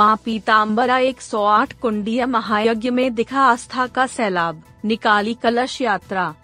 [0.00, 6.34] माँ पीताम्बरा 108 कुंडीय महायज्ञ में दिखा आस्था का सैलाब, निकाली कलश यात्रा।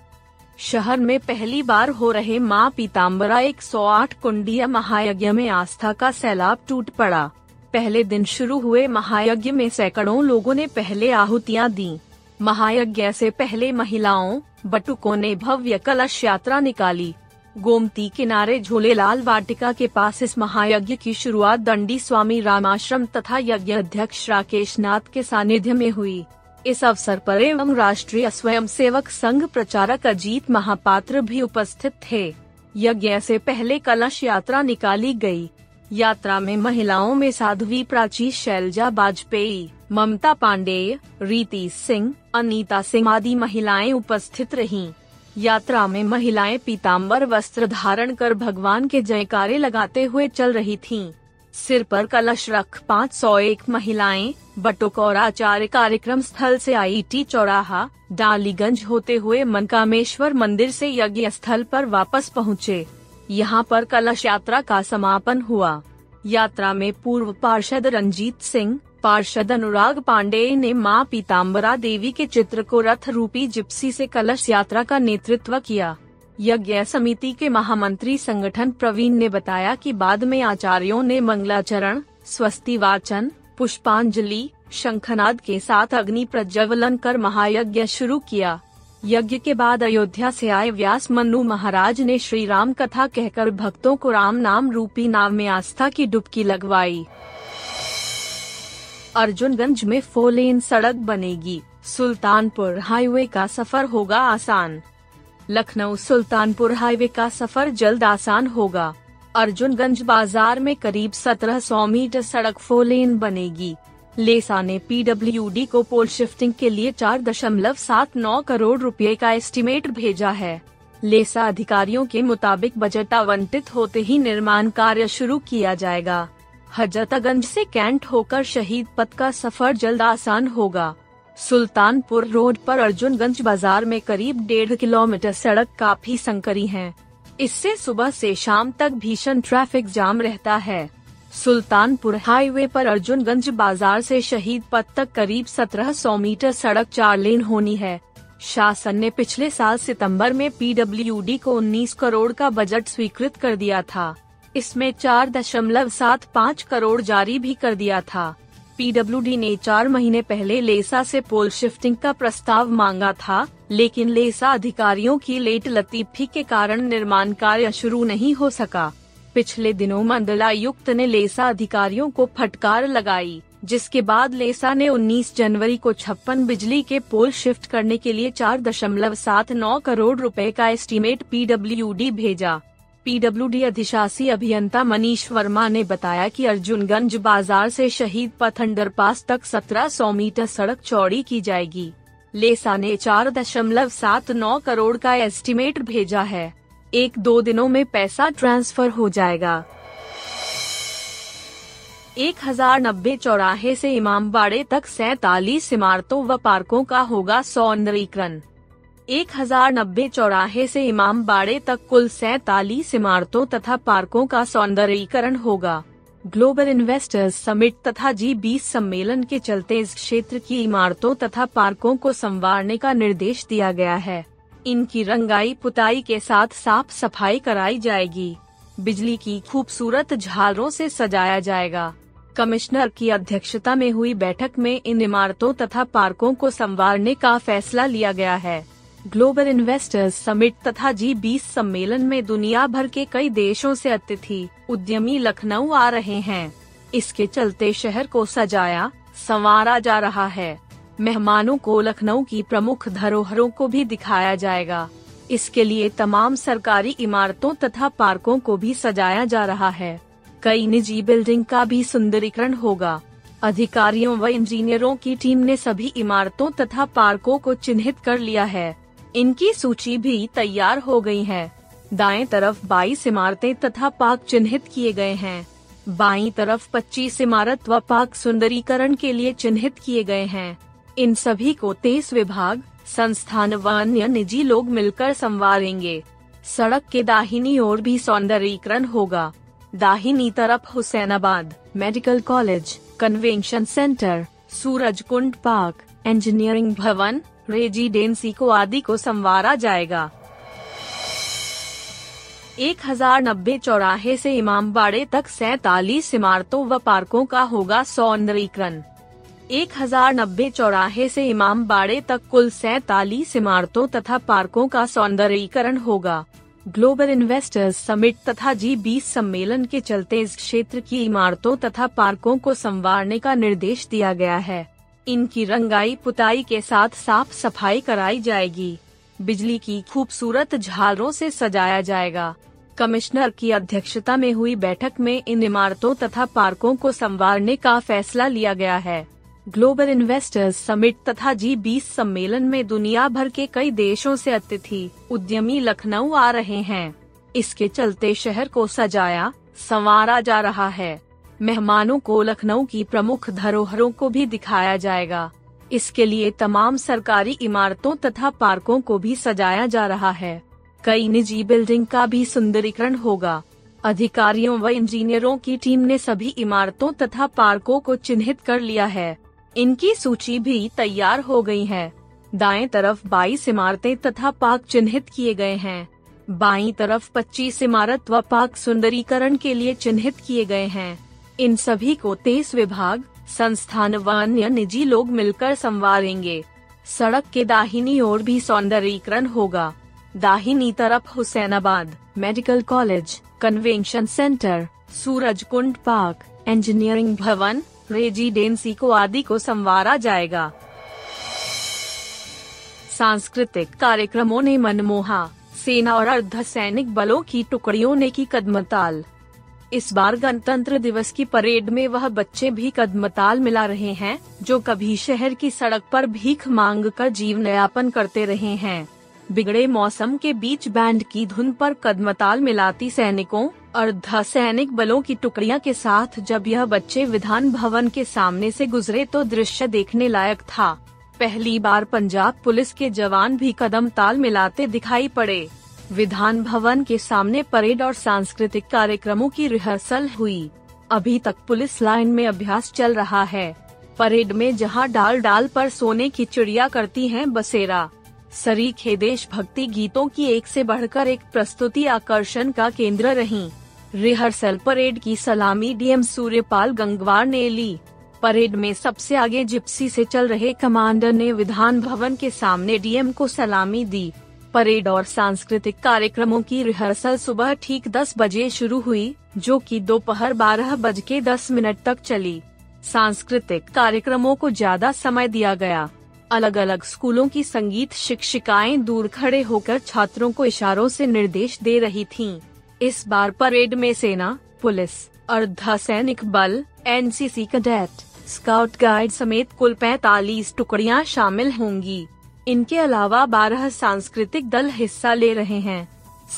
[0.59, 6.59] शहर में पहली बार हो रहे माँ पीताम्बरा 108 कुंडीय महायज्ञ में आस्था का सैलाब
[6.69, 7.31] टूट पड़ा।
[7.73, 11.99] पहले दिन शुरू हुए महायज्ञ में सैकड़ों लोगों ने पहले आहुतियाँ दी।
[12.43, 17.15] महायज्ञ से पहले महिलाओं, बटुकों ने भव्य कलश यात्रा निकाली।
[17.59, 23.73] गोमती किनारे झूलेलाल वाटिका के पास इस महायज्ञ की शुरुआत दंडी स्वामी रामाश्रम तथा यज्ञ
[23.73, 26.25] अध्यक्ष राकेश नाथ के सानिध्य में हुई
[26.67, 32.35] इस अवसर पर एवं राष्ट्रीय स्वयंसेवक संघ प्रचारक अजीत महापात्र भी उपस्थित थे
[32.77, 35.51] यज्ञ से पहले कलश यात्रा निकाली गई।
[35.93, 43.35] यात्रा में महिलाओं में साध्वी प्राची शैलजा वाजपेयी ममता पांडेय, रीति सिंह, अनीता सिंह आदि
[43.35, 44.89] महिलाएँ उपस्थित रहीं।
[45.39, 51.13] यात्रा में महिलाएँ पीताम्बर वस्त्र धारण कर भगवान के जयकारे लगाते हुए चल रही थीं।
[51.55, 58.85] सिर पर कलश रख 501 महिलाएँ, बटुक और आचार्य कार्यक्रम स्थल से आईटी चौराहा, डालीगंज
[58.85, 62.87] होते हुए मनकामेश्वर मंदिर से यज्ञ स्थल पर वापस पहुँचे
[63.31, 65.81] यहाँ पर कलश यात्रा का समापन हुआ
[66.27, 72.63] यात्रा में पूर्व पार्षद रंजीत सिंह पार्षद अनुराग पांडे ने माँ पीताम्बरा देवी के चित्र
[72.63, 75.97] को रथ रूपी जिप्सी से कलश यात्रा का नेतृत्व किया।
[76.41, 82.77] यज्ञ समिति के महामंत्री संगठन प्रवीण ने बताया कि बाद में आचार्यों ने मंगलाचरण स्वस्ति
[82.77, 88.61] वाचन पुष्पांजलि, शंखनाद के साथ अग्नि प्रज्वलन कर महायज्ञ शुरू किया।
[89.05, 93.97] यज्ञ के बाद अयोध्या से आए व्यास मनु महाराज ने श्री राम कथा कहकर भक्तों
[93.97, 97.07] को राम नाम रूपी नाव में आस्था की डुबकी लगवाई।
[99.17, 104.81] अर्जुनगंज में फोलेन सड़क बनेगी। सुल्तानपुर हाईवे का सफ़र होगा आसान।
[105.51, 108.93] लखनऊ सुल्तानपुर हाईवे का सफ़र जल्द आसान होगा।
[109.35, 113.75] अर्जुनगंज बाज़ार में करीब 1700 मीटर सड़क फोलेन बनेगी।
[114.19, 119.33] लेसा ने पीडब्ल्यूडी को पोल शिफ्टिंग के लिए चार दशमलव सात नौ करोड़ रुपए का
[119.33, 120.61] एस्टीमेट भेजा है।
[121.03, 126.29] लेसा अधिकारियों के मुताबिक बजट आवंटित होते ही निर्माण कार्य शुरू किया जाएगा।
[126.79, 130.95] हजरतगंज से कैंट होकर शहीद पथ का सफ़र जल्द आसान होगा।
[131.39, 136.93] सुल्तानपुर रोड पर अर्जुनगंज बाज़ार में करीब डेढ़ किलोमीटर सड़क काफ़ी संकरी है।
[137.41, 140.89] इससे सुबह से शाम तक भीषण ट्रैफ़िक जाम रहता है।
[141.35, 147.43] सुल्तानपुर हाईवे पर अर्जुनगंज बाज़ार से शहीद पथ तक करीब 1700 मीटर सड़क चार लेन
[147.43, 148.01] होनी है।
[148.43, 153.83] शासन ने पिछले साल सितंबर में पीडब्ल्यूडी को 19 करोड़ का बजट स्वीकृत कर दिया
[153.85, 154.15] था।
[154.57, 158.35] इसमें चार दशमलव सात पाँच करोड़ जारी भी कर दिया था।
[158.79, 164.53] पीडब्ल्यूडी ने चार महीने पहले लेसा से पोल शिफ्टिंग का प्रस्ताव मांगा था, लेकिन लेसा
[164.53, 168.93] अधिकारियों की लेट लतीफी के कारण निर्माण कार्य शुरू नहीं हो सका।
[169.35, 175.77] पिछले दिनों मंडलायुक्त ने लेसा अधिकारियों को फटकार लगाई, जिसके बाद लेसा ने 19 जनवरी
[175.77, 180.51] को छप्पन बिजली के पोल शिफ्ट करने के लिए चार दशमलव सात नौ करोड़ रुपए
[180.51, 182.61] का एस्टीमेट पीडब्ल्यूडी भेजा।
[183.07, 189.45] पीडब्ल्यूडी अधिशासी अभियंता मनीष वर्मा ने बताया कि अर्जुनगंज बाज़ार से शहीद पथ अंडरपास तक
[189.45, 191.93] 1700 मीटर सड़क चौड़ी की जाएगी।
[192.35, 196.53] लेसा ने चार दशमलव सात नौ करोड़ का एस्टिमेट भेजा है।
[196.93, 199.65] एक दो दिनों में पैसा ट्रांसफ़र हो जाएगा।
[202.19, 208.41] एक हज़ार नब्बे चौराहे से इमामबाड़े तक सैतालीस इमारतों व पार्कों का होगा सौंदर्यीकरण।
[209.09, 215.37] एक हज़ार नब्बे चौराहे से इमाम बाड़े तक कुल सैतालीस इमारतों तथा पार्कों का सौंदर्यीकरण
[215.37, 215.83] होगा।
[216.25, 221.97] ग्लोबल इन्वेस्टर्स समिट तथा जी बीस सम्मेलन के चलते इस क्षेत्र की इमारतों तथा पार्कों
[221.97, 224.25] को संवारने का निर्देश दिया गया है।
[224.67, 228.37] इनकी रंगाई पुताई के साथ साफ़ सफ़ाई कराई जाएगी।
[228.81, 231.93] बिजली की खूबसूरत झालरों से सजाया जाएगा।
[232.37, 237.87] कमिश्नर की अध्यक्षता में हुई बैठक में इन इमारतों तथा पार्कों को संवारने का फैसला
[237.87, 238.65] लिया गया है।
[239.07, 244.49] ग्लोबल इन्वेस्टर्स समिट तथा जी बीस सम्मेलन में दुनिया भर के कई देशों से अतिथि
[244.71, 246.55] उद्यमी लखनऊ आ रहे हैं।
[246.95, 248.91] इसके चलते शहर को सजाया,
[249.29, 250.59] संवारा जा रहा है।
[251.01, 254.89] मेहमानों को लखनऊ की प्रमुख धरोहरों को भी दिखाया जाएगा।
[255.31, 260.01] इसके लिए तमाम सरकारी इमारतों तथा पार्कों को भी सजाया जा रहा है।
[260.43, 263.01] कई निजी बिल्डिंग का भी सुंदरीकरण होगा।
[263.43, 268.86] अधिकारियों व इंजीनियरों की टीम ने सभी इमारतों तथा पार्कों को चिन्हित कर लिया है।
[269.17, 271.53] इनकी सूची भी तैयार हो गई है।
[271.95, 275.47] दाएँ तरफ़ 22 इमारतें तथा पार्क चिन्हित किए गए हैं।
[275.89, 280.59] बाईं तरफ़ 25 इमारत व पार्क सुंदरीकरण के लिए चिन्हित किए गए हैं।
[280.99, 282.63] इन सभी को तेईस विभाग,
[282.97, 286.03] संस्थान व अन्य निजी लोग मिलकर संवारेंगे।
[286.45, 289.33] सड़क के दाहिनी ओर भी सौंदर्यीकरण होगा।
[289.75, 298.81] दाहिनी तरफ़ Husainabad medical college, convention centre Suraj Kund park engineering Bhawan residency को आदि
[298.81, 300.11] को संवारा जाएगा।
[302.61, 308.83] एक हज़ार नब्बे चौराहे से इमामबाड़े तक सैतालीस इमारतों व पार्कों का होगा सौंदर्यीकरण।
[309.51, 316.25] एक हज़ार नब्बे चौराहे से इमामबाड़े तक कुल सैतालीस इमारतों तथा पार्कों का सौंदर्यीकरण होगा।
[316.67, 322.37] ग्लोबल इन्वेस्टर्स समिट तथा जी बीस सम्मेलन के चलते इस क्षेत्र की इमारतों तथा पार्कों
[322.39, 324.67] को संवारने का निर्देश दिया गया है।
[325.09, 328.79] इनकी रंगाई पुताई के साथ साफ़ सफ़ाई कराई जाएगी।
[329.23, 332.35] बिजली की खूबसूरत झालरों से सजाया जाएगा।
[332.79, 338.27] कमिश्नर की अध्यक्षता में हुई बैठक में इन इमारतों तथा पार्कों को संवारने का फैसला
[338.27, 339.07] लिया गया है।
[339.49, 344.91] ग्लोबल इन्वेस्टर्स समिट तथा जी बीस सम्मेलन में दुनिया भर के कई देशों से अतिथि,
[345.11, 346.95] उद्यमी लखनऊ आ रहे हैं।
[347.37, 349.33] इसके चलते शहर को सजाया,
[349.69, 351.06] संवारा जा रहा है।
[351.43, 355.33] मेहमानों को लखनऊ की प्रमुख धरोहरों को भी दिखाया जाएगा।
[355.73, 360.43] इसके लिए तमाम सरकारी इमारतों तथा पार्कों को भी सजाया जा रहा है।
[360.85, 363.43] कई निजी बिल्डिंग का भी सुंदरीकरण होगा।
[363.85, 369.19] अधिकारियों व इंजीनियरों की टीम ने सभी इमारतों तथा पार्कों को चिन्हित कर लिया है।
[369.57, 371.93] इनकी सूची भी तैयार हो गई है।
[372.35, 375.89] दाएँ तरफ़ 22 इमारतें तथा पार्क चिन्हित किए गए हैं।
[376.31, 381.06] बाईं तरफ़ 25 इमारत व पार्क सुंदरीकरण के लिए चिन्हित किए गए हैं।
[381.41, 383.03] इन सभी को तेईस विभाग,
[383.39, 386.45] संस्थान व अन्य निजी लोग मिलकर संवारेंगे।
[386.85, 389.75] सड़क के दाहिनी ओर भी सौंदर्यीकरण होगा।
[390.17, 394.69] दाहिनी तरफ़ Husainabad medical college, convention centre
[395.05, 396.17] Suraj Kund park,
[396.49, 400.53] engineering Bhawan, residency को आदि को संवारा जाएगा।
[402.99, 405.31] सांस्कृतिक कार्यक्रमों ने मनमोहा।
[405.65, 409.05] सेना और अर्ध सैनिक बलों की टुकड़ियों ने की कदमताल।
[409.73, 414.59] इस बार गणतंत्र दिवस की परेड में वह बच्चे भी कदमताल मिला रहे हैं, जो
[414.61, 418.89] कभी शहर की सड़क पर भीख मांग कर जीवन यापन करते रहे हैं।
[419.33, 425.15] बिगड़े मौसम के बीच बैंड की धुन पर कदमताल मिलाती सैनिकों अर्ध सैनिक बलों की
[425.15, 430.09] टुकड़ियाँ के साथ जब यह बच्चे विधान भवन के सामने से गुजरे तो दृश्य देखने
[430.09, 430.73] लायक था।
[431.21, 435.49] पहली बार पंजाब पुलिस के जवान भी कदम ताल मिलाते दिखाई पड़े।
[435.93, 440.51] विधान भवन के सामने परेड और सांस्कृतिक कार्यक्रमों की रिहर्सल हुई।
[440.91, 443.57] अभी तक पुलिस लाइन में अभ्यास चल रहा है।
[443.99, 447.89] परेड में जहाँ डाल डाल पर सोने की चिड़िया करती हैं बसेरा।
[448.33, 453.49] सरीखे देश भक्ति गीतों की एक से बढ़कर एक प्रस्तुति आकर्षण का केंद्र रही।
[453.95, 457.79] रिहर्सल परेड की सलामी डीएम सूर्यपाल गंगवार ने ली।
[458.23, 463.13] परेड में सबसे आगे जिप्सी से चल रहे कमांडर ने विधान भवन के सामने डीएम
[463.13, 464.13] को सलामी दी।
[464.55, 470.33] परेड और सांस्कृतिक कार्यक्रमों की रिहर्सल सुबह ठीक 10 बजे शुरू हुई, जो कि दोपहर
[470.33, 472.41] बारह बज के दस मिनट तक चली।
[472.85, 475.89] सांस्कृतिक कार्यक्रमों को ज़्यादा समय दिया गया।
[476.31, 481.79] अलग अलग स्कूलों की संगीत शिक्षिकाएँ दूर खड़े होकर छात्रों को इशारों से निर्देश दे
[481.79, 482.39] रही थीं।
[482.81, 484.91] इस बार परेड में सेना, पुलिस
[485.29, 492.07] अर्ध सैनिक बल एनसीसी कैडेट, स्काउट गाइड समेत कुल 45 टुकड़ियाँ शामिल होंगी।
[492.49, 495.89] इनके अलावा 12 सांस्कृतिक दल हिस्सा ले रहे हैं।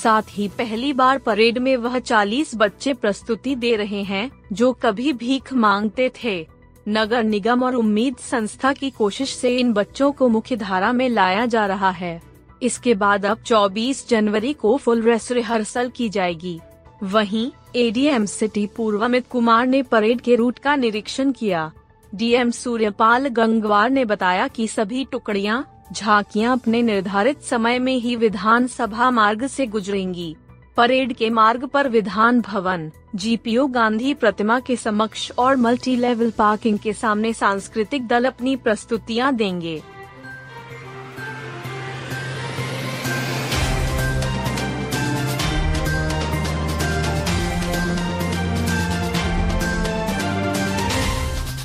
[0.02, 5.12] साथ ही पहली बार परेड में वह 40 बच्चे प्रस्तुति दे रहे हैं, जो कभी
[5.12, 6.46] भीख मांगते थे।
[6.88, 11.46] नगर निगम और उम्मीद संस्था की कोशिश से इन बच्चों को मुख्य धारा में लाया
[11.46, 12.22] जा रहा है।
[12.62, 16.60] इसके बाद अब 24 जनवरी को फुल ड्रेस रिहर्सल की जाएगी।
[17.02, 21.72] वहीं एडीएम सिटी पूर्व अमित कुमार ने परेड के रूट का निरीक्षण किया।
[22.14, 29.10] डीएम सूर्यपाल गंगवार ने बताया कि सभी टुकड़ियाँ झांकियाँ अपने निर्धारित समय में ही विधानसभा
[29.10, 30.36] मार्ग से गुजरेंगी।
[30.76, 36.78] परेड के मार्ग पर विधान भवन, जीपीओ गांधी प्रतिमा के समक्ष और मल्टी लेवल पार्किंग
[36.78, 39.82] के सामने सांस्कृतिक दल अपनी प्रस्तुतियाँ देंगे।